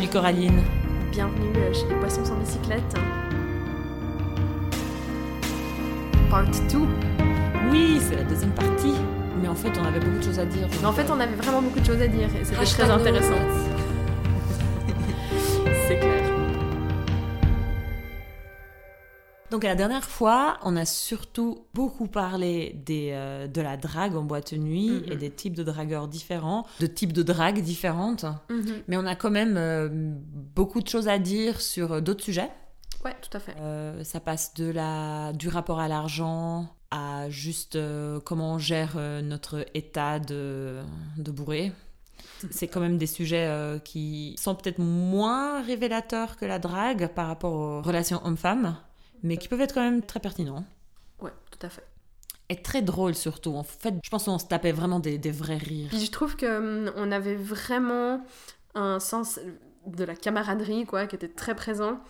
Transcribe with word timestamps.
Salut 0.00 0.12
Coraline. 0.12 0.62
Bienvenue 1.12 1.52
euh, 1.58 1.74
chez 1.74 1.86
les 1.86 1.94
Poissons 1.96 2.24
sans 2.24 2.36
bicyclette. 2.36 2.94
Part 6.30 6.46
2. 6.46 6.78
Oui, 7.70 8.00
c'est 8.00 8.16
la 8.16 8.22
deuxième 8.22 8.52
partie. 8.52 8.94
Mais 9.42 9.48
en 9.48 9.54
fait, 9.54 9.68
on 9.78 9.84
avait 9.84 10.00
beaucoup 10.00 10.16
de 10.16 10.22
choses 10.22 10.38
à 10.38 10.46
dire. 10.46 10.68
Mais 10.80 10.86
en 10.86 10.92
fait, 10.92 11.04
on 11.10 11.20
avait 11.20 11.34
vraiment 11.34 11.60
beaucoup 11.60 11.80
de 11.80 11.84
choses 11.84 12.00
à 12.00 12.06
dire 12.06 12.30
et 12.34 12.44
c'était 12.46 12.64
très 12.64 12.90
intéressant. 12.90 13.34
C'est 15.86 15.98
clair. 15.98 16.09
Donc 19.50 19.64
la 19.64 19.74
dernière 19.74 20.04
fois, 20.04 20.58
on 20.62 20.76
a 20.76 20.84
surtout 20.84 21.64
beaucoup 21.74 22.06
parlé 22.06 22.80
des, 22.86 23.10
euh, 23.12 23.46
de 23.48 23.60
la 23.60 23.76
drague 23.76 24.14
en 24.16 24.22
boîte 24.22 24.54
de 24.54 24.58
nuit 24.60 24.90
Mhm. 24.90 25.12
et 25.12 25.16
des 25.16 25.30
types 25.30 25.54
de 25.54 25.64
dragueurs 25.64 26.06
différents, 26.08 26.66
de 26.78 26.86
types 26.86 27.12
de 27.12 27.22
drague 27.22 27.60
différentes. 27.60 28.24
Mhm. 28.48 28.82
Mais 28.88 28.96
on 28.96 29.06
a 29.06 29.16
quand 29.16 29.30
même 29.30 29.56
euh, 29.56 29.88
beaucoup 29.90 30.80
de 30.80 30.88
choses 30.88 31.08
à 31.08 31.18
dire 31.18 31.60
sur 31.60 31.92
euh, 31.94 32.00
d'autres 32.00 32.22
sujets. 32.22 32.50
Ouais, 33.04 33.14
tout 33.22 33.36
à 33.36 33.40
fait. 33.40 33.56
Euh, 33.60 34.04
ça 34.04 34.20
passe 34.20 34.54
de 34.54 34.70
la, 34.70 35.32
du 35.32 35.48
rapport 35.48 35.80
à 35.80 35.88
l'argent 35.88 36.68
à 36.92 37.30
juste 37.30 37.78
comment 38.24 38.54
on 38.54 38.58
gère 38.58 38.96
notre 39.22 39.64
état 39.74 40.18
de, 40.18 40.80
de 41.18 41.30
bourré. 41.30 41.72
C'est 42.50 42.68
quand 42.68 42.80
même 42.80 42.98
des 42.98 43.06
sujets 43.06 43.46
euh, 43.46 43.78
qui 43.78 44.34
sont 44.38 44.54
peut-être 44.54 44.78
moins 44.80 45.62
révélateurs 45.62 46.36
que 46.36 46.44
la 46.46 46.58
drague 46.58 47.08
par 47.14 47.26
rapport 47.28 47.52
aux 47.52 47.80
relations 47.82 48.20
hommes-femmes, 48.24 48.76
mais 49.22 49.36
qui 49.36 49.48
peuvent 49.48 49.60
être 49.60 49.74
quand 49.74 49.82
même 49.82 50.02
très 50.02 50.20
pertinents. 50.20 50.64
Ouais, 51.20 51.32
tout 51.50 51.64
à 51.66 51.68
fait. 51.68 51.84
Et 52.48 52.60
très 52.60 52.82
drôles 52.82 53.14
surtout. 53.14 53.54
En 53.54 53.62
fait, 53.62 53.94
je 54.02 54.10
pense 54.10 54.24
qu'on 54.24 54.38
se 54.38 54.46
tapait 54.46 54.72
vraiment 54.72 54.98
des, 55.00 55.18
des 55.18 55.30
vrais 55.30 55.56
rires. 55.56 55.88
Puis 55.88 56.04
je 56.04 56.10
trouve 56.10 56.36
que 56.36 56.86
hum, 56.86 56.92
on 56.96 57.12
avait 57.12 57.36
vraiment 57.36 58.24
un 58.74 58.98
sens 59.00 59.38
de 59.86 60.04
la 60.04 60.14
camaraderie 60.14 60.84
quoi 60.84 61.06
qui 61.06 61.16
était 61.16 61.28
très 61.28 61.54
présent. 61.54 62.00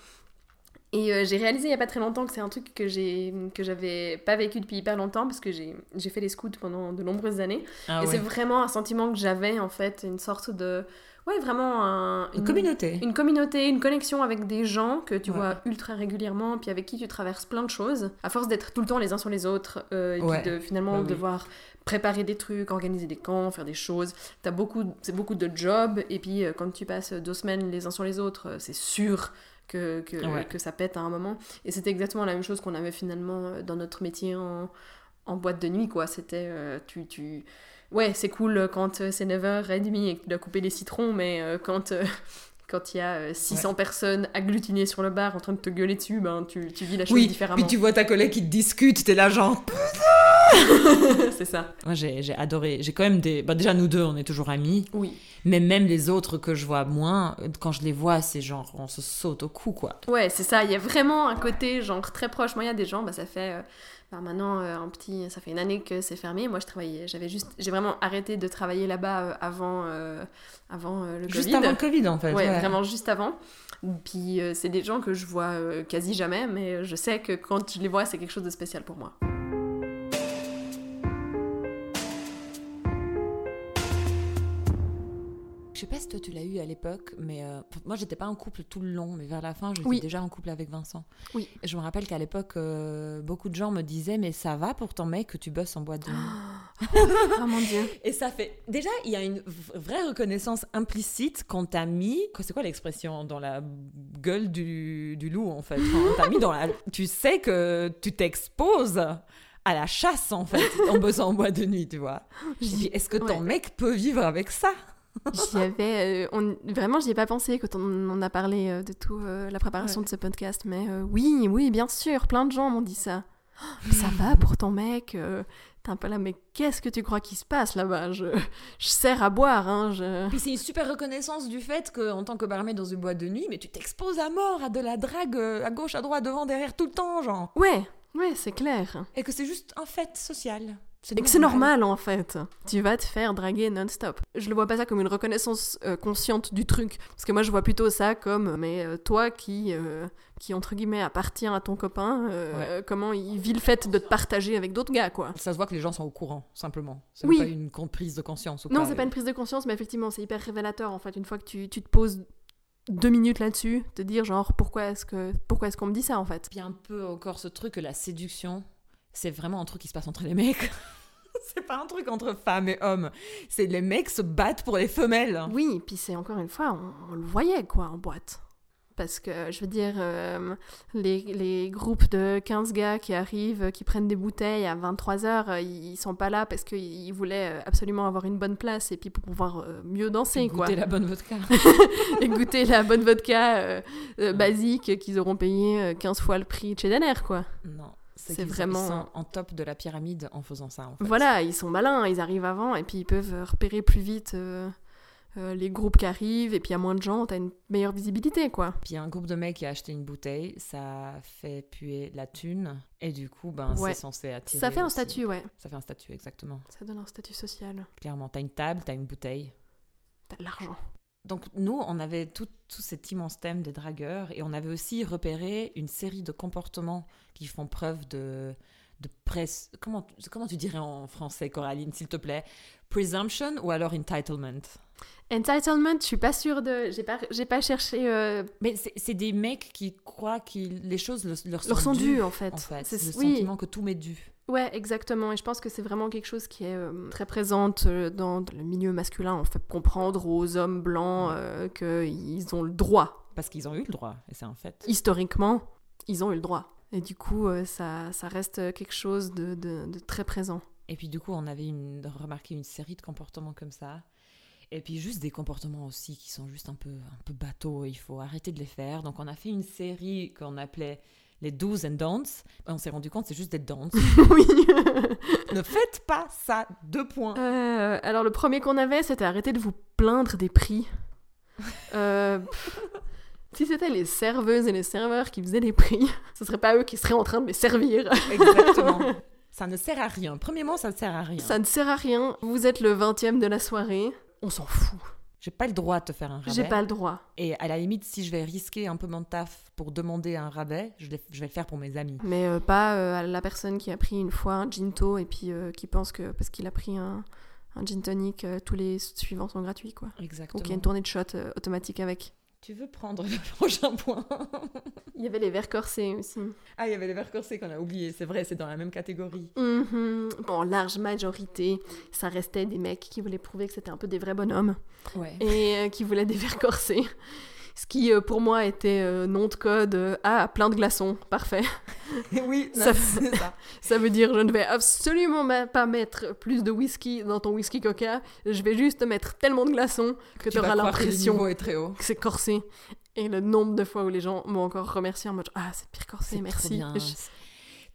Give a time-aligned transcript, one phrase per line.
[0.92, 2.88] Et euh, j'ai réalisé il y a pas très longtemps que c'est un truc que
[2.88, 5.74] j'ai que j'avais pas vécu depuis hyper longtemps parce que j'ai
[6.10, 8.10] fait les scouts pendant de nombreuses années Ah et ouais.
[8.12, 10.84] c'est vraiment un sentiment que j'avais en fait une sorte de
[11.28, 12.98] ouais vraiment un, Une communauté.
[13.02, 15.36] une communauté, une connexion avec des gens que tu Ouais.
[15.36, 18.80] vois ultra régulièrement, puis avec qui tu traverses plein de choses, à force d'être tout
[18.80, 20.40] le temps les uns sur les autres, euh, et Ouais.
[20.42, 21.08] puis de finalement Bah oui.
[21.08, 21.46] devoir
[21.84, 24.14] préparer des trucs, organiser des camps, faire des choses.
[24.42, 27.86] T'as beaucoup, c'est beaucoup de jobs, et puis euh, quand tu passes deux semaines les
[27.86, 29.32] uns sur les autres, c'est sûr
[29.70, 30.44] que, que, Ouais.
[30.44, 31.38] que ça pète à un moment.
[31.64, 34.68] Et c'était exactement la même chose qu'on avait finalement euh, dans notre métier en,
[35.26, 36.06] en boîte de nuit, quoi.
[36.06, 37.44] C'était, euh, tu, tu...
[37.92, 41.40] Ouais, c'est cool quand euh, c'est 9h30 et que tu dois couper les citrons, mais
[41.40, 41.92] euh, quand...
[41.92, 42.04] euh,
[42.70, 45.70] Quand il y a euh, 600 personnes agglutinées sur le bar en train de te
[45.70, 47.56] gueuler dessus, ben tu, tu vis la chose Oui, différemment.
[47.60, 49.64] puis tu vois ta collègue qui te discute, t'es là genre...
[51.36, 51.72] c'est ça.
[51.84, 53.42] Moi j'ai adoré, j'ai quand même des...
[53.42, 55.12] Bah, déjà nous deux on est toujours amis, Oui.
[55.44, 58.86] mais même les autres que je vois moins, quand je les vois c'est genre on
[58.88, 60.00] se saute au cou quoi.
[60.08, 60.64] Ouais, c'est ça.
[60.64, 62.54] Il y a vraiment un côté genre très proche.
[62.54, 63.62] Moi, il y a des gens, bah, ça fait euh,
[64.12, 66.48] bah, maintenant euh, un petit, ça fait une année que c'est fermé.
[66.48, 70.24] Moi, je travaillais, j'avais juste, j'ai vraiment arrêté de travailler là-bas euh, avant, euh,
[70.68, 71.56] avant euh, le Juste Covid.
[71.56, 72.32] avant le Covid en fait.
[72.32, 72.58] Ouais, ouais.
[72.58, 73.32] vraiment juste avant.
[74.04, 75.54] Puis c'est des gens que je vois
[75.88, 78.82] quasi jamais, mais je sais que quand je les vois, c'est quelque chose de spécial
[78.82, 79.14] pour moi.
[85.80, 88.26] Je sais pas si toi tu l'as eu à l'époque, mais euh, moi j'étais pas
[88.26, 89.98] en couple tout le long, mais vers la fin j'étais Oui.
[90.00, 91.06] déjà en couple avec Vincent.
[91.32, 91.48] Oui.
[91.62, 94.74] Et je me rappelle qu'à l'époque euh, beaucoup de gens me disaient mais ça va
[94.74, 96.98] pour ton mec que tu bosses en boîte de nuit.
[97.40, 97.88] oh mon dieu.
[98.04, 99.42] Et ça fait déjà il y a une
[99.74, 103.62] vraie reconnaissance implicite quand t'as mis c'est quoi l'expression dans la
[104.20, 105.78] gueule du, du loup en fait?
[106.28, 108.98] Mis dans la tu sais que tu t'exposes
[109.64, 112.24] à la chasse en fait en bossant en boîte de nuit tu vois.
[112.60, 113.40] Et puis, est-ce que ton Ouais.
[113.40, 114.72] mec peut vivre avec ça?
[115.32, 118.82] J'y avais, euh, on- vraiment, j'y ai pas pensé quand on en a parlé euh,
[118.82, 122.52] de tout euh, la préparation de ce podcast, mais oui, oui, bien sûr, plein de
[122.52, 123.24] gens m'ont dit ça.
[123.62, 125.16] Oh, ça va pour ton mec
[125.82, 128.12] T'es un peu là, mais qu'est-ce que tu crois qui se passe là-bas?
[128.12, 128.26] Je,
[128.78, 129.92] je sers à boire, hein.
[129.92, 130.28] Je...
[130.28, 133.28] Puis c'est une super reconnaissance du fait qu'en tant que barmaid dans une boîte de
[133.28, 136.44] nuit, mais tu t'exposes à mort à de la drague à gauche, à droite, devant,
[136.44, 137.50] derrière, tout le temps, genre.
[137.56, 139.04] Ouais, ouais, c'est clair.
[139.16, 140.76] Et que c'est juste un fait social.
[141.16, 142.38] Et que c'est normal en fait.
[142.66, 144.20] Tu vas te faire draguer non-stop.
[144.34, 146.98] Je le vois pas ça comme une reconnaissance euh, consciente du truc.
[147.10, 150.06] Parce que moi je vois plutôt ça comme, mais euh, toi qui, euh,
[150.38, 152.66] qui entre guillemets appartient à ton copain, euh, Ouais.
[152.68, 155.32] euh, comment il vit le fait de te partager avec d'autres gars quoi.
[155.36, 157.02] Ça se voit que les gens sont au courant, simplement.
[157.14, 157.38] C'est Oui.
[157.38, 160.10] pas une prise de conscience ou Non, c'est pas une prise de conscience, mais effectivement
[160.10, 161.16] c'est hyper révélateur en fait.
[161.16, 162.24] Une fois que tu, tu te poses
[162.88, 166.18] deux minutes là-dessus, te dire genre pourquoi est-ce que pourquoi est-ce qu'on me dit ça
[166.18, 166.46] en fait?
[166.50, 168.62] Puis un peu encore ce truc que la séduction,
[169.12, 170.70] c'est vraiment un truc qui se passe entre les mecs.
[171.54, 173.10] c'est pas un truc entre femmes et hommes.
[173.48, 175.42] C'est les mecs se battent pour les femelles.
[175.52, 176.72] Oui, puis c'est encore une fois,
[177.08, 178.40] on, on le voyait quoi en boîte.
[178.96, 180.54] Parce que, je veux dire, euh,
[180.92, 185.96] les, les groupes de 15 gars qui arrivent, qui prennent des bouteilles à 23h, ils
[185.96, 189.24] sont pas là parce qu'ils voulaient euh, absolument avoir une bonne place et puis pour
[189.24, 190.66] pouvoir euh, mieux danser, quoi.
[190.66, 191.36] Goûter la bonne vodka.
[192.20, 193.80] et goûter la bonne vodka euh,
[194.18, 197.46] euh, basique qu'ils auront payé euh, 15 fois le prix chez Denner, quoi.
[197.64, 197.92] non.
[198.20, 201.04] C'est vraiment- Ils sont en top de la pyramide en faisant ça, en fait.
[201.04, 204.32] Voilà, ils sont malins, ils arrivent avant et puis ils peuvent euh, repérer plus vite
[204.34, 204.68] euh,
[205.36, 208.50] euh, les groupes qui arrivent et puis à moins de gens, t'as une meilleure visibilité,
[208.50, 208.74] quoi.
[208.84, 212.80] Puis un groupe de mecs qui a acheté une bouteille, ça fait puer la thune.
[213.00, 213.94] Et du coup, ben, Ouais.
[213.94, 214.60] c'est censé attirer.
[214.60, 215.42] Ça fait un statut, ouais.
[215.58, 216.60] Ça fait un statut, exactement.
[216.68, 217.86] Ça donne un statut social.
[218.00, 219.52] Clairement, t'as une table, t'as une bouteille.
[220.28, 220.76] T'as de l'argent.
[221.24, 225.04] Donc nous, on avait tout, tout cet immense thème des dragueurs et on avait aussi
[225.04, 228.54] repéré une série de comportements qui font preuve de,
[229.00, 229.70] de presse.
[229.80, 232.44] Comment, comment tu dirais en français, Coraline, s'il te plaît?
[232.88, 234.52] Presumption ou alors entitlement?
[235.32, 236.90] Entitlement, je suis pas sûre de.
[236.90, 238.08] J'ai pas, j'ai pas cherché.
[238.10, 241.92] euh, Mais c'est des mecs qui croient que les choses leur, leur sont, Leur sont
[241.92, 242.52] dues, dues, en fait.
[242.54, 243.32] En fait, C'est- le oui.
[243.34, 244.32] sentiment que tout m'est dû.
[244.48, 245.30] Ouais, exactement.
[245.32, 248.40] Et je pense que c'est vraiment quelque chose qui est euh, très présente euh, dans
[248.52, 249.36] le milieu masculin.
[249.36, 253.28] On fait comprendre aux hommes blancs euh, qu'ils ont le droit.
[253.36, 254.84] Parce qu'ils ont eu le droit, et c'est un fait.
[254.88, 255.62] Historiquement,
[256.08, 256.74] ils ont eu le droit.
[256.92, 260.60] Et du coup, euh, ça, ça reste quelque chose de, de- de très présent.
[260.88, 264.02] Et puis du coup, on avait une, remarqué une série de comportements comme ça.
[264.72, 267.84] Et puis juste des comportements aussi qui sont juste un peu, un peu bateaux.
[267.84, 269.02] Il faut arrêter de les faire.
[269.02, 271.00] Donc on a fait une série qu'on appelait
[271.42, 272.44] les do's and don'ts.
[272.68, 273.90] Et on s'est rendu compte c'est juste des don'ts.
[274.30, 274.46] oui.
[275.54, 277.36] ne faites pas ça, deux points.
[277.38, 280.86] Euh, alors le premier qu'on avait, c'était arrêter de vous plaindre des prix.
[281.94, 282.80] Euh, pff,
[283.52, 286.84] si c'était les serveuses et les serveurs qui faisaient les prix, ce serait pas eux
[286.84, 288.10] qui seraient en train de les servir.
[288.32, 289.00] Exactement.
[289.50, 290.36] ça ne sert à rien.
[290.36, 291.38] Premièrement, ça ne sert à rien.
[291.38, 292.36] Ça ne sert à rien.
[292.42, 294.10] Vous êtes le 20e de la soirée.
[294.42, 294.98] On s'en fout.
[295.40, 296.50] J'ai pas le droit de te faire un rabais.
[296.52, 297.18] J'ai pas le droit.
[297.38, 300.50] Et à la limite, si je vais risquer un peu mon taf pour demander un
[300.50, 302.18] rabais, je, vais le faire pour mes amis.
[302.22, 305.24] Mais euh, pas euh, à la personne qui a pris une fois un ginto et
[305.24, 307.24] puis euh, qui pense que parce qu'il a pris un,
[307.76, 310.08] un gin tonic, euh, tous les suivants sont gratuits, quoi.
[310.18, 310.62] Ou Exactement.
[310.62, 312.34] qu'il y a une tournée de shots euh, automatique avec.
[312.62, 314.26] Tu veux prendre le prochain point?
[315.16, 316.40] Il y avait les verres corsés aussi.
[316.78, 318.10] Ah, il y avait les verres corsés qu'on a oublié.
[318.16, 319.48] C'est vrai, c'est dans la même catégorie.
[319.56, 320.30] Mhm.
[320.48, 321.78] En large majorité,
[322.10, 324.76] ça restait des mecs qui voulaient prouver que c'était un peu des vrais bonhommes
[325.16, 325.34] Ouais.
[325.40, 327.02] et euh, qui voulaient des verres corsés.
[327.74, 331.16] Ce qui, euh, pour moi, était euh, nom de code euh, Ah, plein de glaçons.
[331.30, 331.62] Parfait.
[332.46, 333.54] oui, Ça- ça.
[333.80, 337.80] Ça veut dire je ne vais absolument pas mettre plus de whisky dans ton whisky
[337.80, 338.20] coca.
[338.46, 341.46] Je vais juste mettre tellement de glaçons que tu auras que l'impression haut.
[341.54, 342.62] que c'est corsé.
[343.16, 345.88] Et le nombre de fois où les gens m'ont encore remercié en mode Ah, c'est
[345.90, 346.78] pire corsé, merci.
[346.80, 346.94] trop bien.
[346.96, 347.14] Je-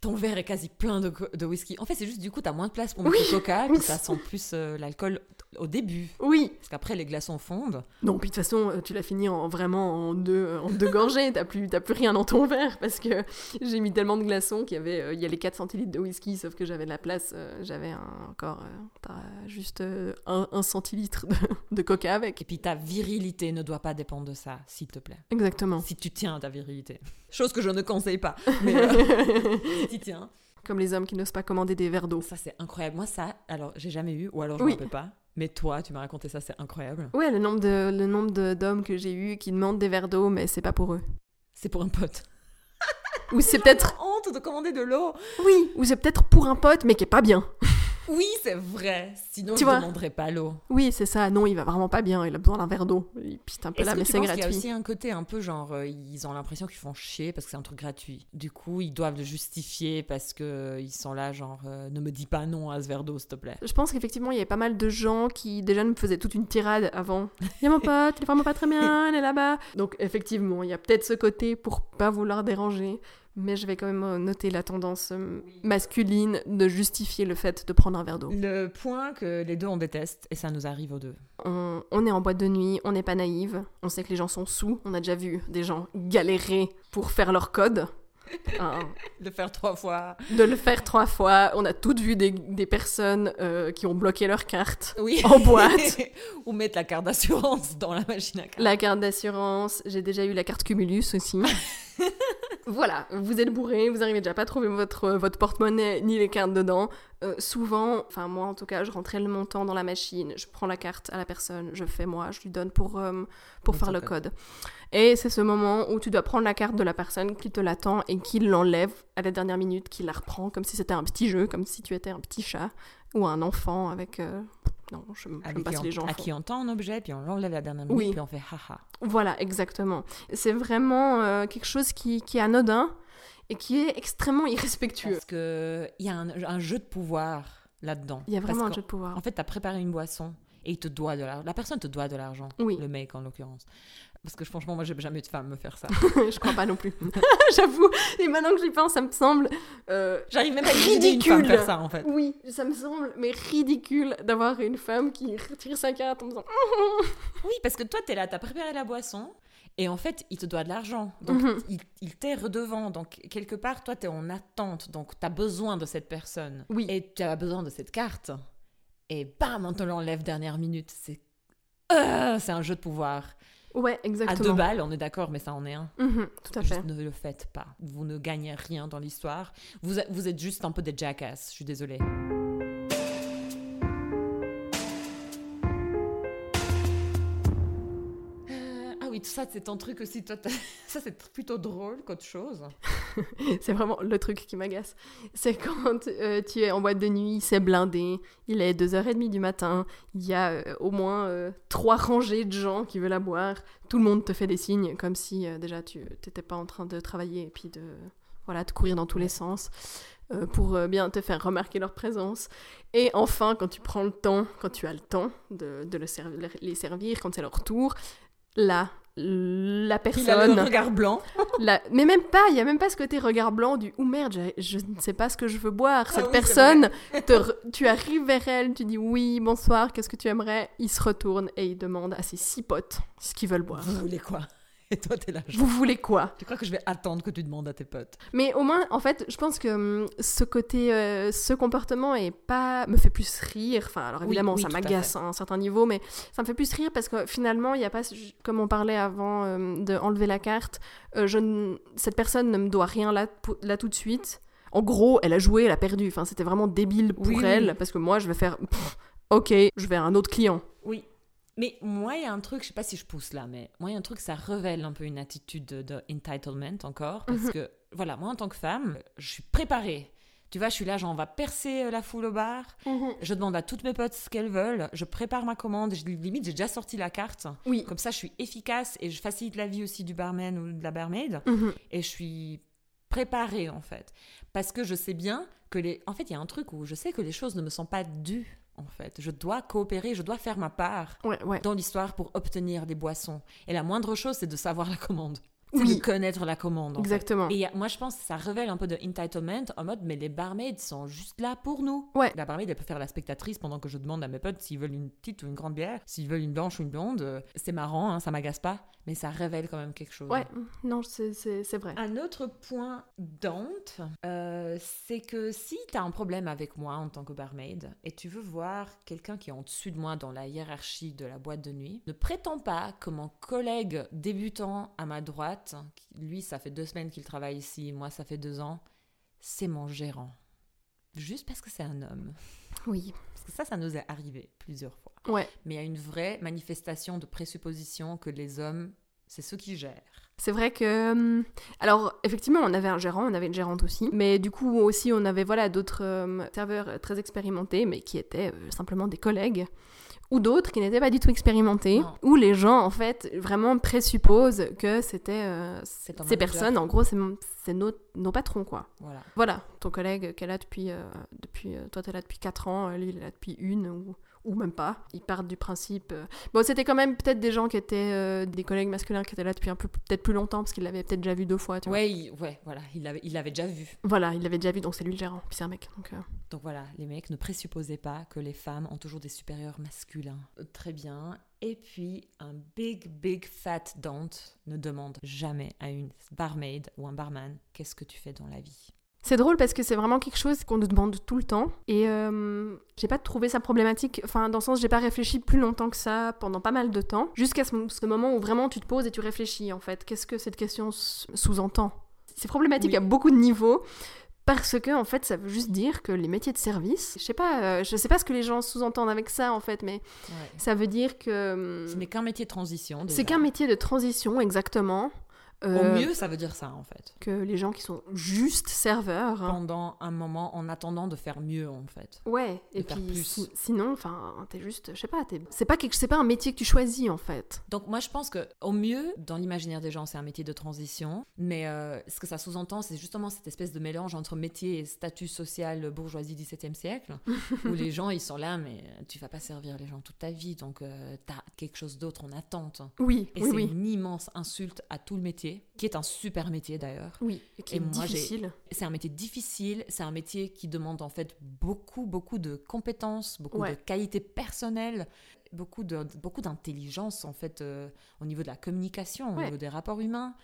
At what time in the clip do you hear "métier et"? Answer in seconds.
434.35-434.85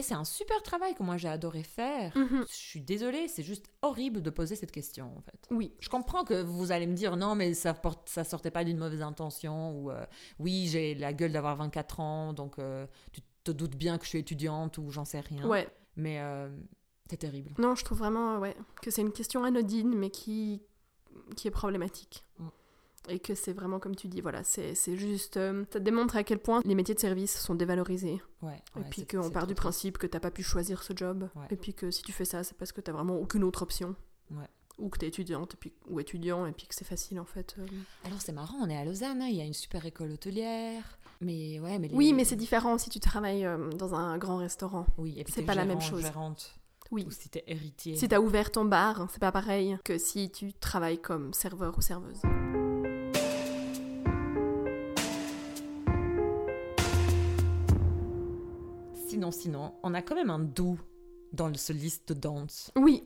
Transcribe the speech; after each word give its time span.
Et 0.00 0.02
c'est 0.04 0.14
un 0.14 0.24
super 0.24 0.62
travail 0.62 0.94
que 0.94 1.02
moi 1.02 1.16
j'ai 1.16 1.26
adoré 1.28 1.64
faire. 1.64 2.16
Mhm. 2.16 2.44
Je 2.48 2.54
suis 2.54 2.80
désolée, 2.80 3.26
c'est 3.26 3.42
juste 3.42 3.66
horrible 3.82 4.22
de 4.22 4.30
poser 4.30 4.54
cette 4.54 4.70
question 4.70 5.12
en 5.16 5.20
fait. 5.22 5.40
Oui. 5.50 5.74
Je 5.80 5.88
comprends 5.88 6.22
que 6.22 6.40
vous 6.40 6.70
allez 6.70 6.86
me 6.86 6.94
dire 6.94 7.16
non, 7.16 7.34
mais 7.34 7.52
ça, 7.52 7.74
porte, 7.74 8.08
ça 8.08 8.22
sortait 8.22 8.52
pas 8.52 8.62
d'une 8.62 8.78
mauvaise 8.78 9.02
intention 9.02 9.72
ou 9.76 9.90
euh, 9.90 10.06
oui, 10.38 10.68
j'ai 10.68 10.94
la 10.94 11.12
gueule 11.12 11.32
d'avoir 11.32 11.56
24 11.56 11.98
ans, 11.98 12.32
donc 12.32 12.60
euh, 12.60 12.86
tu 13.12 13.20
te 13.52 13.58
doutes 13.58 13.76
bien 13.76 13.98
que 13.98 14.04
je 14.04 14.10
suis 14.10 14.18
étudiante 14.18 14.78
ou 14.78 14.90
j'en 14.90 15.04
sais 15.04 15.20
rien. 15.20 15.46
Ouais. 15.46 15.68
Mais 15.96 16.20
euh, 16.20 16.48
c'est 17.10 17.16
terrible. 17.18 17.52
Non, 17.58 17.74
je 17.74 17.84
trouve 17.84 17.98
vraiment 17.98 18.38
ouais, 18.38 18.56
que 18.82 18.90
c'est 18.90 19.02
une 19.02 19.12
question 19.12 19.44
anodine, 19.44 19.94
mais 19.96 20.10
qui, 20.10 20.62
qui 21.36 21.48
est 21.48 21.52
problématique. 21.52 22.24
Mm. 22.38 22.48
Et 23.10 23.18
que 23.20 23.34
c'est 23.34 23.52
vraiment 23.54 23.78
comme 23.78 23.96
tu 23.96 24.06
dis, 24.08 24.20
voilà, 24.20 24.44
c'est 24.44 24.74
c'est 24.74 24.96
juste. 24.96 25.38
euh, 25.38 25.64
ça 25.72 25.78
démontre 25.80 26.16
à 26.16 26.24
quel 26.24 26.38
point 26.40 26.60
les 26.66 26.74
métiers 26.74 26.94
de 26.94 27.00
service 27.00 27.38
sont 27.38 27.54
dévalorisés. 27.54 28.20
Ouais. 28.42 28.60
et 28.78 28.84
puis 28.90 29.06
qu'on 29.06 29.30
part 29.30 29.46
du 29.46 29.54
principe 29.54 29.96
que 29.98 30.06
t'as 30.06 30.20
pas 30.20 30.30
pu 30.30 30.42
choisir 30.42 30.82
ce 30.82 30.92
job. 30.94 31.28
Ouais. 31.34 31.46
Et 31.50 31.56
puis 31.56 31.72
que 31.72 31.90
si 31.90 32.02
tu 32.02 32.12
fais 32.12 32.26
ça, 32.26 32.44
c'est 32.44 32.56
parce 32.58 32.72
que 32.72 32.80
t'as 32.82 32.92
vraiment 32.92 33.16
aucune 33.16 33.44
autre 33.44 33.62
option. 33.62 33.96
Ouais. 34.30 34.46
Ou 34.78 34.90
que 34.90 34.98
t'es 34.98 35.08
étudiante 35.08 35.54
et 35.54 35.56
puis, 35.56 35.72
ou 35.88 35.98
étudiant 36.00 36.44
et 36.46 36.52
puis 36.52 36.66
que 36.66 36.74
c'est 36.74 36.84
facile 36.84 37.18
en 37.18 37.24
fait. 37.24 37.56
euh. 37.58 37.66
Alors 38.04 38.20
c'est 38.20 38.32
marrant, 38.32 38.58
on 38.60 38.68
est 38.68 38.76
à 38.76 38.84
Lausanne, 38.84 39.22
hein, 39.22 39.26
il 39.28 39.36
y 39.36 39.40
a 39.40 39.44
une 39.44 39.54
super 39.54 39.86
école 39.86 40.12
hôtelière. 40.12 40.97
Mais 41.20 41.58
ouais, 41.60 41.78
mais 41.78 41.88
les- 41.88 41.94
Oui, 41.96 42.12
mais 42.12 42.24
c'est 42.24 42.36
différent 42.36 42.78
si 42.78 42.90
tu 42.90 43.00
travailles 43.00 43.44
euh, 43.44 43.70
dans 43.72 43.94
un 43.94 44.16
grand 44.18 44.36
restaurant. 44.36 44.86
Oui, 44.98 45.14
et 45.18 45.24
puis 45.24 45.32
c'est 45.32 45.42
pas 45.42 45.54
la 45.54 45.64
même 45.64 45.80
chose. 45.80 46.02
Gérante, 46.02 46.54
Oui. 46.92 47.04
ou 47.06 47.10
si 47.10 47.28
t'es 47.28 47.42
héritier. 47.46 47.96
Si 47.96 48.08
t'as 48.08 48.20
ouvert 48.20 48.50
ton 48.52 48.64
bar, 48.64 49.08
c'est 49.10 49.18
pas 49.20 49.32
pareil 49.32 49.76
que 49.84 49.98
si 49.98 50.30
tu 50.30 50.52
travailles 50.54 51.00
comme 51.00 51.32
serveur 51.32 51.76
ou 51.76 51.80
serveuse. 51.80 52.20
Sinon, 59.08 59.30
sinon, 59.30 59.74
on 59.82 59.94
a 59.94 60.02
quand 60.02 60.14
même 60.14 60.30
un 60.30 60.38
doux 60.38 60.78
dans 61.32 61.52
ce 61.54 61.72
liste 61.72 62.12
de 62.12 62.14
danse. 62.20 62.70
Oui, 62.76 63.04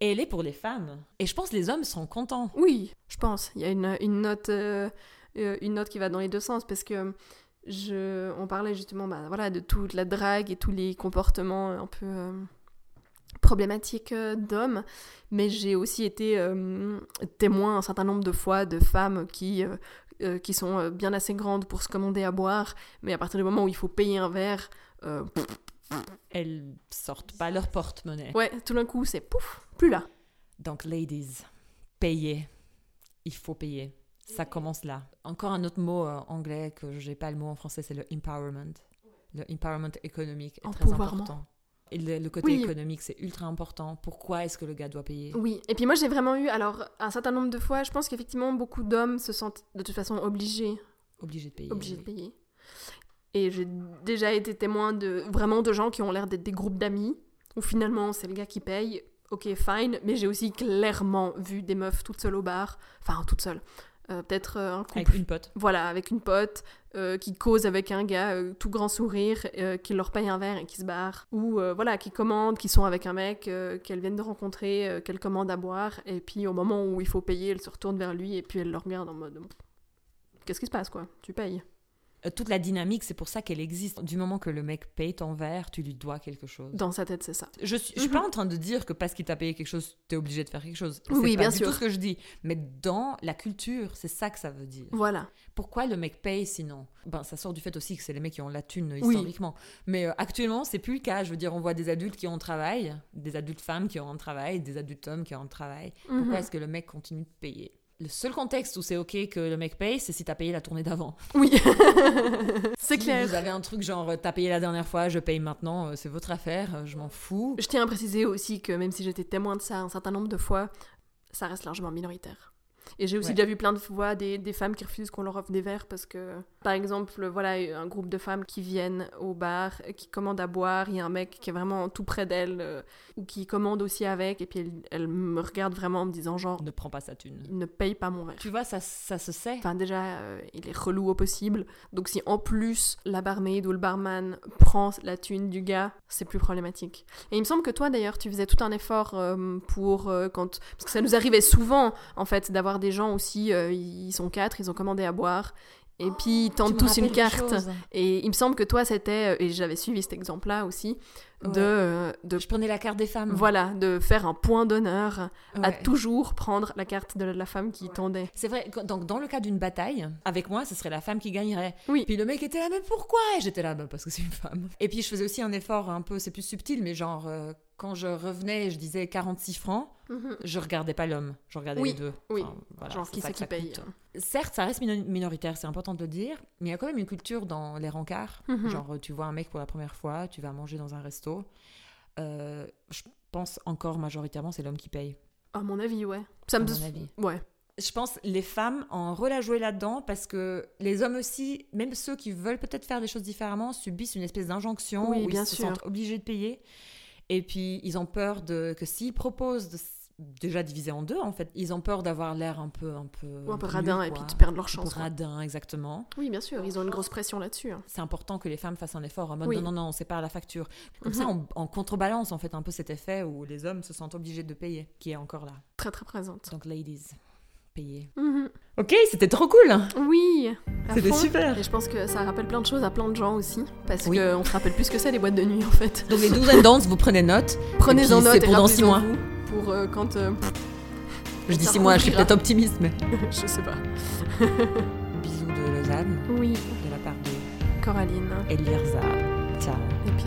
Et 0.00 0.12
elle 0.12 0.20
est 0.20 0.26
pour 0.26 0.42
les 0.42 0.52
femmes. 0.52 0.98
Et 1.18 1.26
je 1.26 1.34
pense 1.34 1.50
que 1.50 1.56
les 1.56 1.70
hommes 1.70 1.84
sont 1.84 2.06
contents. 2.06 2.50
oui, 2.56 2.92
je 3.08 3.16
pense. 3.16 3.50
Il 3.56 3.62
y 3.62 3.64
a 3.64 3.70
une, 3.70 3.96
une 4.00 4.20
note, 4.20 4.48
euh, 4.48 4.88
euh, 5.36 5.56
une 5.62 5.74
note 5.74 5.88
qui 5.88 5.98
va 5.98 6.08
dans 6.08 6.18
les 6.20 6.28
deux 6.28 6.40
sens 6.40 6.64
parce 6.66 6.84
que 6.84 7.14
je, 7.68 8.32
on 8.38 8.46
parlait 8.46 8.74
justement 8.74 9.06
bah, 9.08 9.24
voilà, 9.28 9.50
de 9.50 9.60
toute 9.60 9.92
la 9.92 10.04
drague 10.04 10.50
et 10.50 10.56
tous 10.56 10.70
les 10.72 10.94
comportements 10.94 11.70
un 11.70 11.86
peu 11.86 12.06
euh, 12.06 12.32
problématiques 13.40 14.12
euh, 14.12 14.34
d'hommes, 14.34 14.82
mais 15.30 15.48
j'ai 15.48 15.76
aussi 15.76 16.04
été 16.04 16.38
euh, 16.38 16.98
témoin 17.38 17.78
un 17.78 17.82
certain 17.82 18.04
nombre 18.04 18.24
de 18.24 18.32
fois 18.32 18.64
de 18.66 18.78
femmes 18.80 19.26
qui, 19.26 19.64
euh, 19.64 19.76
euh, 20.22 20.38
qui 20.38 20.54
sont 20.54 20.78
euh, 20.78 20.90
bien 20.90 21.12
assez 21.12 21.34
grandes 21.34 21.66
pour 21.66 21.82
se 21.82 21.88
commander 21.88 22.24
à 22.24 22.32
boire, 22.32 22.74
mais 23.02 23.12
à 23.12 23.18
partir 23.18 23.38
du 23.38 23.44
moment 23.44 23.64
où 23.64 23.68
il 23.68 23.76
faut 23.76 23.88
payer 23.88 24.18
un 24.18 24.28
verre, 24.28 24.70
euh, 25.04 25.24
Elles 26.30 26.74
sortent 26.90 27.36
pas 27.38 27.50
leur 27.50 27.68
porte-monnaie. 27.68 28.32
ouais, 28.34 28.50
tout 28.64 28.74
d'un 28.74 28.84
coup 28.84 29.04
c'est 29.04 29.20
pouf, 29.20 29.60
plus 29.78 29.90
là. 29.90 30.04
Donc, 30.58 30.84
ladies, 30.84 31.44
payez. 32.00 32.48
Il 33.24 33.34
faut 33.34 33.54
payer. 33.54 33.94
Ça 34.28 34.44
commence 34.44 34.84
là. 34.84 35.02
Encore 35.24 35.52
un 35.52 35.64
autre 35.64 35.80
mot 35.80 36.06
euh, 36.06 36.20
anglais 36.28 36.72
que 36.76 36.98
j'ai 36.98 37.14
pas 37.14 37.30
le 37.30 37.36
mot 37.36 37.46
en 37.46 37.54
français, 37.54 37.82
c'est 37.82 37.94
le 37.94 38.04
empowerment. 38.12 38.74
Le 39.34 39.44
empowerment 39.50 39.90
économique 40.02 40.58
est 40.64 40.70
très 40.70 40.92
important. 40.92 41.46
Et 41.90 41.96
le, 41.98 42.18
le 42.18 42.28
côté 42.30 42.46
Oui. 42.48 42.62
économique, 42.62 43.00
c'est 43.00 43.16
ultra 43.18 43.46
important. 43.46 43.96
Pourquoi 43.96 44.44
est-ce 44.44 44.58
que 44.58 44.66
le 44.66 44.74
gars 44.74 44.88
doit 44.88 45.02
payer? 45.02 45.34
Oui, 45.34 45.60
et 45.68 45.74
puis 45.74 45.86
moi 45.86 45.94
j'ai 45.94 46.08
vraiment 46.08 46.36
eu, 46.36 46.48
alors 46.48 46.84
un 46.98 47.10
certain 47.10 47.30
nombre 47.30 47.48
de 47.48 47.58
fois, 47.58 47.82
je 47.82 47.90
pense 47.90 48.08
qu'effectivement 48.08 48.52
beaucoup 48.52 48.82
d'hommes 48.82 49.18
se 49.18 49.32
sentent 49.32 49.64
de 49.74 49.82
toute 49.82 49.94
façon 49.94 50.16
obligés, 50.18 50.78
Obligé 51.20 51.48
de 51.48 51.54
payer. 51.54 51.72
obligés 51.72 51.96
de 51.96 52.02
payer. 52.02 52.34
Et 53.34 53.50
j'ai 53.50 53.66
déjà 54.04 54.32
été 54.32 54.54
témoin 54.54 54.92
de 54.92 55.24
vraiment 55.32 55.62
de 55.62 55.72
gens 55.72 55.90
qui 55.90 56.02
ont 56.02 56.12
l'air 56.12 56.26
d'être 56.26 56.42
des 56.42 56.52
groupes 56.52 56.76
d'amis, 56.78 57.16
où 57.56 57.62
finalement 57.62 58.12
c'est 58.12 58.26
le 58.26 58.34
gars 58.34 58.46
qui 58.46 58.60
paye, 58.60 59.02
ok 59.30 59.48
fine, 59.54 59.98
mais 60.04 60.14
j'ai 60.16 60.26
aussi 60.26 60.52
clairement 60.52 61.32
vu 61.38 61.62
des 61.62 61.74
meufs 61.74 62.04
toutes 62.04 62.20
seules 62.20 62.34
au 62.36 62.42
bar, 62.42 62.78
enfin 63.00 63.22
toutes 63.26 63.40
seules, 63.40 63.60
euh, 64.10 64.22
peut-être 64.22 64.56
euh, 64.56 64.76
un 64.76 64.84
couple 64.84 64.98
Avec 65.00 65.14
une 65.14 65.24
pote. 65.24 65.52
voilà, 65.54 65.86
avec 65.88 66.10
une 66.10 66.20
pote 66.20 66.64
euh, 66.94 67.18
qui 67.18 67.36
cause 67.36 67.66
avec 67.66 67.92
un 67.92 68.04
gars 68.04 68.32
euh, 68.32 68.54
tout 68.58 68.70
grand 68.70 68.88
sourire, 68.88 69.46
qui 69.82 69.94
leur 69.94 70.10
paye 70.10 70.28
un 70.28 70.38
verre 70.38 70.58
et 70.58 70.66
qui 70.66 70.76
se 70.76 70.84
barre. 70.84 71.26
Ou 71.32 71.60
voilà, 71.74 71.98
qui 71.98 72.10
commande, 72.10 72.58
qui 72.58 72.68
sont 72.68 72.84
avec 72.84 73.06
un 73.06 73.12
mec 73.12 73.50
qu'elles 73.84 74.00
viennent 74.00 74.16
de 74.16 74.22
rencontrer, 74.22 75.02
qu'elles 75.04 75.18
commandent 75.18 75.50
à 75.50 75.56
boire, 75.56 76.00
et 76.06 76.20
puis 76.20 76.46
au 76.46 76.52
moment 76.52 76.84
où 76.84 77.00
il 77.00 77.08
faut 77.08 77.20
payer, 77.20 77.50
elle 77.50 77.60
se 77.60 77.70
retourne 77.70 77.98
vers 77.98 78.14
lui 78.14 78.36
et 78.36 78.42
puis 78.42 78.60
elle 78.60 78.70
le 78.70 78.78
regarde 78.78 79.08
en 79.08 79.14
mode 79.14 79.38
Qu'est-ce 80.44 80.60
qui 80.60 80.66
se 80.66 80.70
passe 80.70 80.88
quoi? 80.88 81.06
Tu 81.20 81.34
payes. 81.34 81.62
Euh, 82.26 82.30
toute 82.30 82.48
la 82.48 82.58
dynamique, 82.58 83.04
c'est 83.04 83.14
pour 83.14 83.28
ça 83.28 83.42
qu'elle 83.42 83.60
existe. 83.60 84.02
Du 84.02 84.16
moment 84.16 84.38
que 84.40 84.50
le 84.50 84.62
mec 84.62 84.86
paye 84.96 85.14
ton 85.14 85.34
verre, 85.34 85.70
tu 85.70 85.82
lui 85.82 85.94
dois 85.94 86.18
quelque 86.18 86.46
chose. 86.48 86.72
Dans 86.74 86.90
sa 86.90 87.04
tête, 87.04 87.22
c'est 87.22 87.32
ça. 87.34 87.48
Je 87.62 87.76
suis, 87.76 87.94
je 87.94 88.00
suis 88.00 88.08
Mhm. 88.08 88.14
pas 88.14 88.26
en 88.26 88.30
train 88.30 88.46
de 88.46 88.56
dire 88.56 88.84
que 88.86 88.92
parce 88.92 89.14
qu'il 89.14 89.24
t'a 89.24 89.36
payé 89.36 89.54
quelque 89.54 89.66
chose, 89.68 89.96
t'es 90.08 90.16
obligé 90.16 90.42
de 90.42 90.48
faire 90.50 90.62
quelque 90.62 90.76
chose. 90.76 91.00
Oui, 91.10 91.34
pas 91.36 91.42
bien 91.42 91.50
du 91.50 91.56
sûr. 91.58 91.66
tout 91.68 91.72
ce 91.72 91.78
que 91.80 91.88
je 91.88 91.96
dis. 91.98 92.18
Mais 92.42 92.56
dans 92.82 93.16
la 93.22 93.34
culture, 93.34 93.94
c'est 93.96 94.08
ça 94.08 94.30
que 94.30 94.38
ça 94.40 94.50
veut 94.50 94.66
dire. 94.66 94.86
Voilà. 94.90 95.28
Pourquoi 95.54 95.86
le 95.86 95.96
mec 95.96 96.20
paye 96.20 96.44
sinon? 96.46 96.86
Ben, 97.06 97.22
ça 97.22 97.36
sort 97.36 97.54
du 97.54 97.60
fait 97.60 97.76
aussi 97.76 97.96
que 97.96 98.02
c'est 98.02 98.12
les 98.12 98.20
mecs 98.20 98.32
qui 98.34 98.42
ont 98.42 98.48
la 98.48 98.62
thune 98.62 98.92
Oui. 99.00 99.14
historiquement. 99.14 99.54
Mais 99.86 100.06
euh, 100.06 100.12
actuellement, 100.18 100.64
c'est 100.64 100.78
plus 100.80 100.94
le 100.94 101.00
cas. 101.00 101.22
Je 101.24 101.30
veux 101.30 101.36
dire, 101.36 101.54
on 101.54 101.60
voit 101.60 101.74
des 101.74 101.88
adultes 101.88 102.16
qui 102.16 102.26
ont 102.26 102.34
un 102.34 102.38
travail, 102.38 102.96
des 103.14 103.36
adultes 103.36 103.60
femmes 103.60 103.86
qui 103.88 104.00
ont 104.00 104.10
un 104.10 104.16
travail, 104.16 104.60
des 104.60 104.76
adultes 104.76 105.06
hommes 105.08 105.24
qui 105.24 105.34
ont 105.36 105.40
un 105.42 105.46
travail. 105.46 105.92
Mhm. 106.08 106.18
Pourquoi 106.18 106.40
est-ce 106.40 106.50
que 106.50 106.58
le 106.58 106.66
mec 106.66 106.86
continue 106.86 107.22
de 107.22 107.28
payer? 107.40 107.72
Le 108.00 108.08
seul 108.08 108.30
contexte 108.32 108.76
où 108.76 108.82
c'est 108.82 108.96
ok 108.96 109.28
que 109.28 109.40
le 109.40 109.56
mec 109.56 109.76
paye, 109.76 109.98
c'est 109.98 110.12
si 110.12 110.24
t'as 110.24 110.36
payé 110.36 110.52
la 110.52 110.60
tournée 110.60 110.84
d'avant. 110.84 111.16
Oui. 111.34 111.50
c'est 112.78 112.94
Si 112.94 113.00
clair. 113.00 113.26
vous 113.26 113.34
avez 113.34 113.48
un 113.50 113.60
truc 113.60 113.82
genre 113.82 114.12
t'as 114.20 114.30
payé 114.32 114.48
la 114.48 114.60
dernière 114.60 114.86
fois, 114.86 115.08
je 115.08 115.18
paye 115.18 115.40
maintenant, 115.40 115.88
euh, 115.88 115.92
c'est 115.96 116.08
votre 116.08 116.30
affaire, 116.30 116.74
euh, 116.76 116.86
je 116.86 116.96
m'en 116.96 117.08
fous. 117.08 117.56
Je 117.58 117.66
tiens 117.66 117.82
à 117.82 117.86
préciser 117.86 118.24
aussi 118.24 118.60
que 118.60 118.72
même 118.72 118.92
si 118.92 119.02
j'étais 119.02 119.24
témoin 119.24 119.56
de 119.56 119.62
ça 119.62 119.80
un 119.80 119.88
certain 119.88 120.12
nombre 120.12 120.28
de 120.28 120.36
fois, 120.36 120.70
ça 121.32 121.48
reste 121.48 121.64
largement 121.64 121.90
minoritaire. 121.90 122.52
Et 122.98 123.06
j'ai 123.06 123.18
aussi 123.18 123.28
Ouais. 123.28 123.34
déjà 123.34 123.46
vu 123.46 123.56
plein 123.56 123.72
de 123.72 123.78
fois 123.78 124.14
des, 124.14 124.38
des 124.38 124.52
femmes 124.52 124.74
qui 124.74 124.84
refusent 124.84 125.10
qu'on 125.10 125.22
leur 125.22 125.36
offre 125.36 125.50
des 125.52 125.60
verres 125.60 125.86
parce 125.86 126.06
que, 126.06 126.34
par 126.62 126.72
exemple, 126.72 127.26
voilà, 127.26 127.52
un 127.78 127.86
groupe 127.86 128.08
de 128.08 128.18
femmes 128.18 128.44
qui 128.44 128.60
viennent 128.62 129.08
au 129.20 129.34
bar, 129.34 129.72
qui 129.96 130.08
commandent 130.08 130.40
à 130.40 130.46
boire, 130.46 130.88
il 130.88 130.96
y 130.96 131.00
a 131.00 131.04
un 131.04 131.08
mec 131.10 131.38
qui 131.40 131.50
est 131.50 131.52
vraiment 131.52 131.88
tout 131.88 132.04
près 132.04 132.26
d'elle 132.26 132.58
euh, 132.60 132.82
ou 133.16 133.24
qui 133.24 133.46
commande 133.46 133.82
aussi 133.82 134.04
avec, 134.04 134.40
et 134.40 134.46
puis 134.46 134.60
elle, 134.60 134.72
elle 134.90 135.08
me 135.08 135.40
regarde 135.40 135.74
vraiment 135.74 136.02
en 136.02 136.06
me 136.06 136.12
disant 136.12 136.38
genre, 136.38 136.62
Ne 136.62 136.70
prends 136.70 136.90
pas 136.90 137.00
sa 137.00 137.14
thune. 137.14 137.42
ne 137.50 137.66
paye 137.66 137.94
pas 137.94 138.10
mon 138.10 138.24
verre. 138.24 138.36
Tu 138.38 138.50
vois, 138.50 138.64
ça, 138.64 138.80
ça 138.80 139.18
se 139.18 139.32
sait. 139.32 139.56
Enfin, 139.58 139.74
déjà, 139.74 140.02
euh, 140.20 140.40
il 140.54 140.68
est 140.68 140.76
relou 140.76 141.08
au 141.10 141.14
possible. 141.14 141.66
Donc, 141.92 142.08
si 142.08 142.22
en 142.26 142.38
plus 142.38 142.96
la 143.04 143.20
barmaid 143.22 143.66
ou 143.66 143.72
le 143.72 143.78
barman 143.78 144.36
prend 144.58 144.90
la 145.02 145.16
thune 145.16 145.48
du 145.50 145.62
gars, 145.62 145.92
c'est 146.08 146.24
plus 146.24 146.38
problématique. 146.38 147.04
Et 147.30 147.36
il 147.36 147.40
me 147.40 147.44
semble 147.44 147.62
que 147.62 147.70
toi, 147.70 147.90
d'ailleurs, 147.90 148.18
tu 148.18 148.30
faisais 148.30 148.46
tout 148.46 148.62
un 148.62 148.70
effort 148.70 149.12
euh, 149.14 149.58
pour 149.68 150.08
euh, 150.08 150.28
quand. 150.28 150.58
Parce 150.72 150.84
que 150.84 150.90
ça 150.90 151.00
nous 151.00 151.14
arrivait 151.14 151.40
souvent, 151.40 151.92
en 152.16 152.24
fait, 152.24 152.50
d'avoir 152.52 152.77
des 152.78 152.92
gens 152.92 153.14
aussi, 153.14 153.52
euh, 153.52 153.72
ils 153.72 154.12
sont 154.12 154.28
quatre, 154.30 154.60
ils 154.60 154.70
ont 154.70 154.74
commandé 154.74 155.04
à 155.04 155.12
boire. 155.12 155.54
Et 156.00 156.12
puis, 156.12 156.44
ils 156.44 156.50
Tu 156.50 156.54
tentent 156.54 156.76
tous 156.78 156.98
une 156.98 157.10
carte. 157.10 157.52
Et 157.90 158.20
il 158.24 158.28
me 158.28 158.32
semble 158.32 158.54
que 158.54 158.62
toi, 158.62 158.84
c'était. 158.84 159.34
euh, 159.34 159.36
Et 159.40 159.48
j'avais 159.50 159.74
suivi 159.74 160.00
cet 160.00 160.12
exemple-là 160.12 160.64
aussi. 160.64 160.96
De. 161.42 161.48
Ouais. 161.48 161.56
euh, 161.58 162.12
de 162.22 162.38
Je 162.38 162.46
prenais 162.46 162.68
la 162.68 162.78
carte 162.78 162.96
des 162.96 163.06
femmes. 163.08 163.32
voilà, 163.34 163.72
de 163.80 163.98
faire 163.98 164.24
un 164.24 164.34
point 164.34 164.64
d'honneur 164.64 165.30
à 165.60 165.72
toujours 165.72 166.34
prendre 166.34 166.72
la 166.76 166.84
carte 166.84 167.18
de 167.18 167.24
la 167.24 167.46
femme 167.46 167.72
qui 167.72 167.88
tendait. 167.88 168.30
C'est 168.32 168.46
vrai, 168.46 168.70
donc 168.84 169.06
dans 169.06 169.18
le 169.18 169.26
cas 169.26 169.40
d'une 169.40 169.58
bataille, 169.58 170.08
avec 170.24 170.48
moi, 170.50 170.64
ce 170.64 170.76
serait 170.76 170.90
la 170.90 171.00
femme 171.00 171.18
qui 171.18 171.32
gagnerait. 171.32 171.74
Oui. 171.88 172.04
Puis 172.06 172.16
le 172.16 172.24
mec 172.24 172.44
était 172.44 172.58
là, 172.60 172.68
mais 172.70 172.80
pourquoi? 172.86 173.18
Et 173.36 173.40
j'étais 173.40 173.62
là, 173.62 173.74
bah, 173.74 173.86
parce 173.90 174.04
que 174.04 174.10
c'est 174.10 174.22
une 174.22 174.30
femme. 174.30 174.68
Et 174.78 174.88
puis 174.88 175.02
je 175.02 175.08
faisais 175.08 175.24
aussi 175.24 175.42
un 175.42 175.50
effort 175.50 175.90
un 175.90 176.02
peu, 176.02 176.20
c'est 176.20 176.30
plus 176.30 176.42
subtil, 176.42 176.80
mais 176.82 176.94
genre, 176.94 177.26
euh, 177.26 177.52
quand 177.78 177.94
je 177.94 178.06
revenais, 178.08 178.70
je 178.70 178.78
disais 178.78 179.06
46 179.08 179.54
francs, 179.54 179.88
Mhm. 180.10 180.36
je 180.44 180.58
regardais 180.58 180.92
pas 180.94 181.06
l'homme, 181.06 181.34
je 181.48 181.58
regardais 181.58 181.80
Oui, 181.80 181.92
les 181.92 181.98
deux. 181.98 182.12
oui. 182.28 182.42
Enfin, 182.42 182.54
voilà, 182.76 182.94
Genre, 182.94 183.10
qui 183.10 183.20
c'est 183.22 183.32
qui 183.32 183.46
paye 183.46 183.72
coûte. 183.72 183.80
Certes, 184.16 184.54
ça 184.54 184.64
reste 184.66 184.80
mino- 184.82 185.04
minoritaire, 185.04 185.56
c'est 185.56 185.66
important 185.66 185.94
de 185.94 186.00
le 186.02 186.08
dire, 186.08 186.36
mais 186.60 186.68
il 186.68 186.70
y 186.72 186.74
a 186.74 186.78
quand 186.78 186.86
même 186.86 186.98
une 186.98 187.06
culture 187.06 187.46
dans 187.46 187.78
les 187.78 187.88
rencarts. 187.88 188.42
Mhm. 188.48 188.68
Genre, 188.68 188.96
tu 189.00 189.12
vois 189.12 189.26
un 189.26 189.32
mec 189.32 189.48
pour 189.48 189.60
la 189.60 189.66
première 189.66 189.94
fois, 189.94 190.28
tu 190.28 190.40
vas 190.42 190.52
manger 190.52 190.76
dans 190.76 190.94
un 190.94 191.00
resto. 191.00 191.44
Euh, 192.18 192.66
je 192.90 193.02
pense 193.30 193.60
encore 193.64 193.98
majoritairement, 193.98 194.50
c'est 194.52 194.62
l'homme 194.62 194.76
qui 194.76 194.88
paye, 194.88 195.16
À 195.52 195.60
mon 195.60 195.78
avis, 195.78 196.04
ouais. 196.04 196.22
Ça 196.46 196.56
à 196.56 196.60
me... 196.60 196.66
mon 196.66 196.82
avis. 196.84 197.08
Ouais. 197.16 197.40
Je 197.78 197.92
pense 197.92 198.18
les 198.24 198.42
femmes 198.42 198.86
ont 198.90 198.96
un 198.96 199.14
rôle 199.14 199.30
à 199.30 199.40
jouer 199.40 199.60
là-dedans 199.60 200.02
parce 200.02 200.26
que 200.26 200.66
les 200.80 201.02
hommes 201.02 201.14
aussi, 201.14 201.66
même 201.72 201.94
ceux 201.94 202.16
qui 202.16 202.32
veulent 202.32 202.58
peut-être 202.58 202.84
faire 202.84 203.00
des 203.00 203.06
choses 203.06 203.22
différemment, 203.22 203.72
subissent 203.72 204.16
une 204.16 204.22
espèce 204.24 204.48
d'injonction 204.48 205.10
Oui, 205.10 205.22
où 205.22 205.26
bien 205.28 205.44
ils 205.44 205.46
se 205.46 205.54
sûr. 205.54 205.66
sentent 205.68 205.84
obligés 205.86 206.18
de 206.18 206.24
payer. 206.24 206.60
Et 207.28 207.42
puis 207.42 207.80
ils 207.82 207.98
ont 207.98 208.06
peur 208.06 208.42
de 208.42 208.74
que 208.78 208.86
s'ils 208.86 209.12
proposent 209.12 209.68
de 209.68 209.78
déjà 210.40 210.64
diviser 210.64 210.90
en 210.90 211.02
deux 211.02 211.18
en 211.20 211.30
fait, 211.32 211.48
ils 211.54 211.72
ont 211.72 211.80
peur 211.80 212.02
d'avoir 212.02 212.34
l'air 212.34 212.58
un 212.58 212.68
peu 212.70 212.96
un 212.96 213.06
peu 213.06 213.44
Ou 213.46 213.52
un 213.52 213.58
peu 213.58 213.66
radin 213.66 214.02
et 214.02 214.10
puis 214.10 214.22
de 214.28 214.34
perdre 214.34 214.56
leur 214.56 214.64
Un 214.64 214.66
peu 214.66 214.72
chance. 214.72 214.94
radin 214.94 215.40
exactement. 215.40 216.08
Oui, 216.16 216.28
bien 216.28 216.40
sûr, 216.40 216.64
ils 216.64 216.76
ont 216.76 216.82
une 216.82 216.90
grosse 216.90 217.08
pression 217.08 217.38
là-dessus. 217.38 217.70
hein. 217.70 217.82
C'est 217.86 218.00
important 218.00 218.38
que 218.38 218.48
les 218.48 218.56
femmes 218.56 218.76
fassent 218.76 218.96
un 218.96 219.02
effort 219.04 219.30
en 219.30 219.36
mode 219.36 219.46
Oui. 219.48 219.56
non 219.56 219.70
non 219.70 219.72
non, 219.72 219.88
on 219.88 219.92
sépare 219.92 220.20
la 220.20 220.28
facture. 220.28 220.68
Comme 221.00 221.12
Mhm. 221.12 221.18
ça 221.18 221.26
on, 221.28 221.46
on 221.54 221.66
contrebalance 221.68 222.32
en 222.32 222.38
fait 222.38 222.54
un 222.54 222.62
peu 222.62 222.72
cet 222.72 222.90
effet 222.90 223.22
où 223.22 223.44
les 223.44 223.64
hommes 223.64 223.84
se 223.84 223.92
sentent 223.92 224.16
obligés 224.16 224.42
de 224.42 224.54
payer 224.54 224.88
qui 224.98 225.10
est 225.12 225.16
encore 225.16 225.44
là. 225.46 225.52
Très 225.76 225.92
très 225.92 226.04
présente. 226.04 226.50
Donc 226.50 226.64
ladies, 226.64 227.10
Mhm. 228.16 228.48
OK, 228.78 228.94
c'était 229.10 229.26
trop 229.28 229.48
cool. 229.48 229.76
Oui, 230.08 230.50
À 230.88 230.94
C'était 230.94 231.12
super. 231.12 231.58
Et 231.58 231.62
je 231.62 231.68
pense 231.70 231.88
que 231.88 232.06
ça 232.06 232.22
rappelle 232.22 232.46
plein 232.46 232.60
de 232.60 232.66
choses 232.66 232.84
à 232.84 232.90
plein 232.90 233.08
de 233.08 233.16
gens 233.16 233.34
aussi, 233.34 233.64
parce 233.86 234.06
Oui. 234.06 234.18
qu'on 234.18 234.44
se 234.44 234.52
rappelle 234.52 234.72
plus 234.72 234.88
que 234.88 234.98
c'est 234.98 235.10
les 235.10 235.18
boîtes 235.18 235.34
de 235.34 235.42
nuit 235.42 235.64
en 235.64 235.70
fait. 235.70 236.06
Donc 236.08 236.20
les 236.20 236.30
12 236.30 236.48
and 236.54 236.60
Dance, 236.62 236.86
vous 236.86 236.96
prenez 236.96 237.22
note. 237.22 237.58
Prenez-en 237.78 238.20
note 238.20 238.32
c'est 238.32 238.38
et 238.38 238.46
pour 238.46 238.54
dans 238.54 238.66
six 238.68 238.82
rappelez-en 238.84 239.00
mois. 239.08 239.16
vous 239.50 239.62
pour 239.62 239.72
euh, 239.72 239.86
quand... 239.86 240.14
euh, 240.16 240.30
Je 241.48 241.56
dis 241.56 241.64
Ça 241.64 241.72
6 241.72 241.78
mois, 241.80 241.96
je 241.96 242.02
suis 242.02 242.10
peut-être 242.12 242.30
optimiste, 242.30 242.74
mais. 242.80 242.92
je 243.30 243.46
sais 243.46 243.62
pas. 243.62 243.74
Bisous 245.22 245.46
de 245.46 245.78
Lausanne, 245.80 246.18
Oui, 246.38 246.52
de 246.52 246.90
la 246.90 246.98
part 247.02 247.14
de 247.24 247.84
Coraline. 247.84 248.28
Elirza. 248.48 249.00
Ciao. 249.60 249.74
Et 250.06 250.10
puis. 250.12 250.24